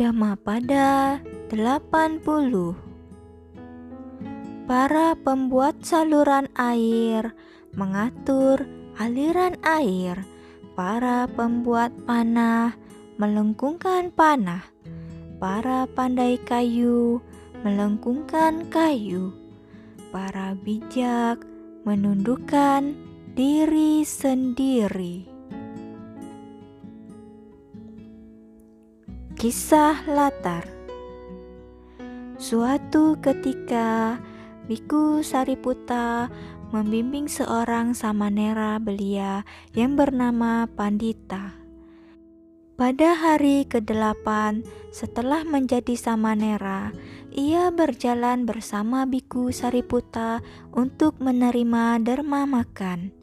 Dhammapada 0.00 1.20
80 1.52 2.24
Para 4.64 5.12
pembuat 5.12 5.84
saluran 5.84 6.48
air 6.56 7.36
mengatur 7.76 8.64
aliran 8.96 9.60
air. 9.60 10.24
Para 10.72 11.28
pembuat 11.28 11.92
panah 12.08 12.80
melengkungkan 13.20 14.08
panah. 14.08 14.64
Para 15.36 15.84
pandai 15.84 16.40
kayu 16.48 17.20
melengkungkan 17.60 18.72
kayu. 18.72 19.36
Para 20.08 20.56
bijak 20.56 21.44
menundukkan 21.84 22.96
diri 23.36 24.00
sendiri. 24.08 25.29
Kisah 29.40 30.04
latar 30.04 30.68
Suatu 32.36 33.16
ketika 33.24 34.20
Biku 34.68 35.24
Sariputa 35.24 36.28
membimbing 36.76 37.24
seorang 37.24 37.96
samanera 37.96 38.76
belia 38.76 39.48
yang 39.72 39.96
bernama 39.96 40.68
Pandita. 40.68 41.56
Pada 42.76 43.16
hari 43.16 43.64
ke-8 43.64 44.28
setelah 44.92 45.40
menjadi 45.48 45.96
samanera, 45.96 46.92
ia 47.32 47.72
berjalan 47.72 48.44
bersama 48.44 49.08
Biku 49.08 49.56
Sariputa 49.56 50.44
untuk 50.76 51.16
menerima 51.16 51.96
derma 52.04 52.44
makan. 52.44 53.19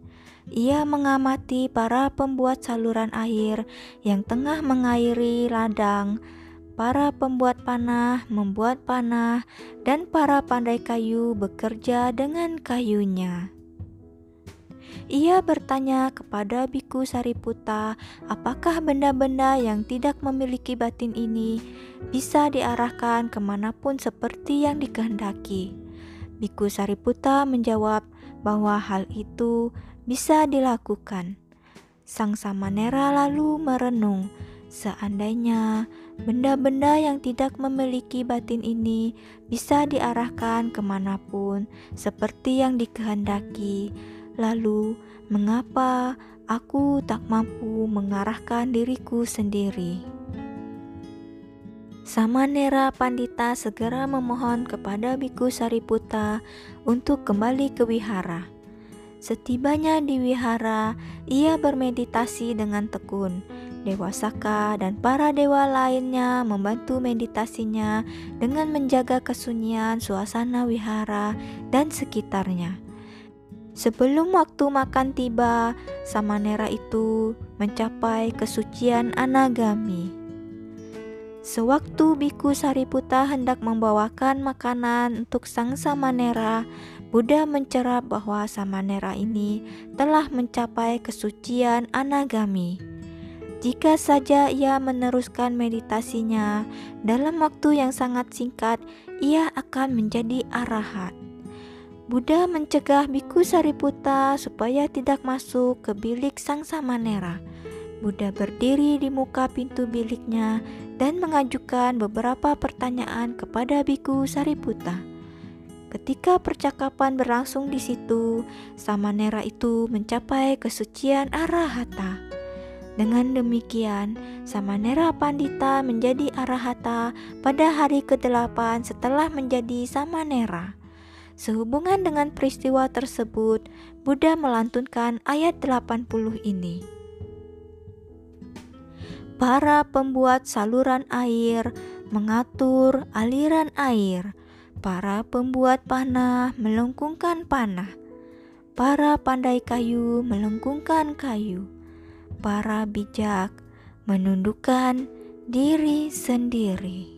Ia 0.47 0.87
mengamati 0.87 1.67
para 1.67 2.07
pembuat 2.07 2.63
saluran 2.63 3.11
air 3.11 3.67
yang 3.99 4.23
tengah 4.23 4.63
mengairi 4.63 5.51
ladang, 5.51 6.23
para 6.79 7.11
pembuat 7.11 7.67
panah 7.67 8.23
membuat 8.31 8.79
panah, 8.87 9.43
dan 9.83 10.07
para 10.07 10.39
pandai 10.39 10.79
kayu 10.79 11.35
bekerja 11.35 12.15
dengan 12.15 12.55
kayunya. 12.63 13.51
Ia 15.07 15.39
bertanya 15.39 16.11
kepada 16.11 16.67
Biku 16.67 17.07
Sariputa, 17.07 17.95
apakah 18.27 18.83
benda-benda 18.83 19.55
yang 19.55 19.87
tidak 19.87 20.19
memiliki 20.19 20.75
batin 20.75 21.15
ini 21.15 21.63
bisa 22.11 22.51
diarahkan 22.51 23.31
ke 23.31 23.39
mana 23.39 23.71
pun 23.71 23.95
seperti 23.95 24.67
yang 24.67 24.83
dikehendaki. 24.83 25.75
Biku 26.39 26.67
Sariputa 26.67 27.47
menjawab 27.47 28.03
bahwa 28.43 28.75
hal 28.79 29.07
itu 29.15 29.71
bisa 30.07 30.47
dilakukan. 30.47 31.35
Sang 32.07 32.39
Samanera 32.39 33.11
lalu 33.11 33.59
merenung, 33.59 34.31
seandainya 34.71 35.91
benda-benda 36.23 36.95
yang 36.95 37.19
tidak 37.19 37.59
memiliki 37.59 38.23
batin 38.23 38.63
ini 38.63 39.11
bisa 39.51 39.83
diarahkan 39.83 40.71
ke 40.71 40.79
mana 40.79 41.19
pun 41.19 41.67
seperti 41.99 42.63
yang 42.63 42.79
dikehendaki, 42.79 43.91
lalu 44.39 44.95
mengapa 45.27 46.15
aku 46.47 47.03
tak 47.03 47.27
mampu 47.27 47.91
mengarahkan 47.91 48.71
diriku 48.71 49.27
sendiri? 49.27 49.99
Samanera 52.07 52.95
Pandita 52.95 53.51
segera 53.59 54.07
memohon 54.07 54.63
kepada 54.63 55.19
Biku 55.19 55.51
Sariputa 55.51 56.39
untuk 56.87 57.27
kembali 57.27 57.75
ke 57.75 57.83
wihara. 57.83 58.56
Setibanya 59.17 59.97
di 59.97 60.21
wihara, 60.21 60.93
ia 61.25 61.57
bermeditasi 61.57 62.53
dengan 62.53 62.85
tekun. 62.85 63.41
Dewa 63.87 64.11
Saka 64.11 64.75
dan 64.75 64.99
para 64.99 65.31
dewa 65.31 65.63
lainnya 65.63 66.43
membantu 66.43 66.99
meditasinya 66.99 68.03
dengan 68.35 68.69
menjaga 68.75 69.23
kesunyian 69.23 70.03
suasana 70.03 70.67
wihara 70.67 71.33
dan 71.71 71.87
sekitarnya. 71.87 72.75
Sebelum 73.77 74.33
waktu 74.33 74.73
makan 74.73 75.15
tiba, 75.15 75.77
Samanera 76.03 76.67
itu 76.67 77.37
mencapai 77.61 78.33
kesucian 78.33 79.13
anagami. 79.15 80.26
Sewaktu 81.47 82.19
Biku 82.19 82.51
Sariputa 82.51 83.23
hendak 83.23 83.63
membawakan 83.63 84.43
makanan 84.43 85.23
untuk 85.23 85.47
sang 85.47 85.79
Samanera, 85.79 86.67
Buddha 87.07 87.47
mencerap 87.47 88.03
bahwa 88.11 88.43
Samanera 88.51 89.15
ini 89.15 89.63
telah 89.95 90.27
mencapai 90.27 90.99
kesucian 90.99 91.87
anagami. 91.95 92.83
Jika 93.63 93.95
saja 93.95 94.51
ia 94.51 94.75
meneruskan 94.75 95.55
meditasinya 95.55 96.67
dalam 97.07 97.39
waktu 97.39 97.79
yang 97.79 97.95
sangat 97.95 98.27
singkat, 98.35 98.83
ia 99.23 99.47
akan 99.55 99.95
menjadi 99.95 100.43
arahat. 100.51 101.15
Buddha 102.11 102.43
mencegah 102.51 103.07
Biku 103.07 103.47
Sariputa 103.47 104.35
supaya 104.35 104.91
tidak 104.91 105.23
masuk 105.23 105.79
ke 105.79 105.95
bilik 105.95 106.43
sang 106.43 106.67
Samanera. 106.67 107.39
Buddha 107.97 108.29
berdiri 108.29 109.01
di 109.01 109.09
muka 109.09 109.49
pintu 109.49 109.89
biliknya 109.89 110.61
dan 111.01 111.17
mengajukan 111.17 111.97
beberapa 111.97 112.53
pertanyaan 112.53 113.33
kepada 113.33 113.81
Biku 113.81 114.29
Sariputa. 114.29 115.01
Ketika 115.87 116.37
percakapan 116.37 117.15
berlangsung 117.15 117.71
di 117.71 117.79
situ, 117.79 118.43
Samanera 118.75 119.41
itu 119.41 119.87
mencapai 119.87 120.59
kesucian 120.59 121.31
arahata. 121.31 122.19
Dengan 122.97 123.37
demikian, 123.37 124.17
Samanera 124.43 125.13
Pandita 125.13 125.85
menjadi 125.85 126.33
arahata 126.33 127.13
pada 127.45 127.71
hari 127.71 128.01
ke-8 128.03 128.89
setelah 128.89 129.29
menjadi 129.29 129.85
Samanera. 129.85 130.75
Sehubungan 131.37 132.01
dengan 132.01 132.33
peristiwa 132.33 132.89
tersebut, 132.89 133.69
Buddha 134.01 134.33
melantunkan 134.33 135.21
ayat 135.29 135.61
80 135.61 136.41
ini. 136.41 136.96
Para 139.37 139.85
pembuat 139.85 140.49
saluran 140.49 141.05
air 141.13 141.69
mengatur 142.09 143.05
aliran 143.13 143.69
air 143.77 144.33
Para 144.81 145.21
pembuat 145.21 145.85
panah 145.85 146.57
melengkungkan 146.57 147.45
panah. 147.45 147.93
Para 148.77 149.17
pandai 149.17 149.61
kayu 149.61 150.21
melengkungkan 150.21 151.17
kayu. 151.17 151.65
Para 152.41 152.85
bijak 152.85 153.53
menundukkan 154.05 155.09
diri 155.49 156.13
sendiri. 156.13 157.16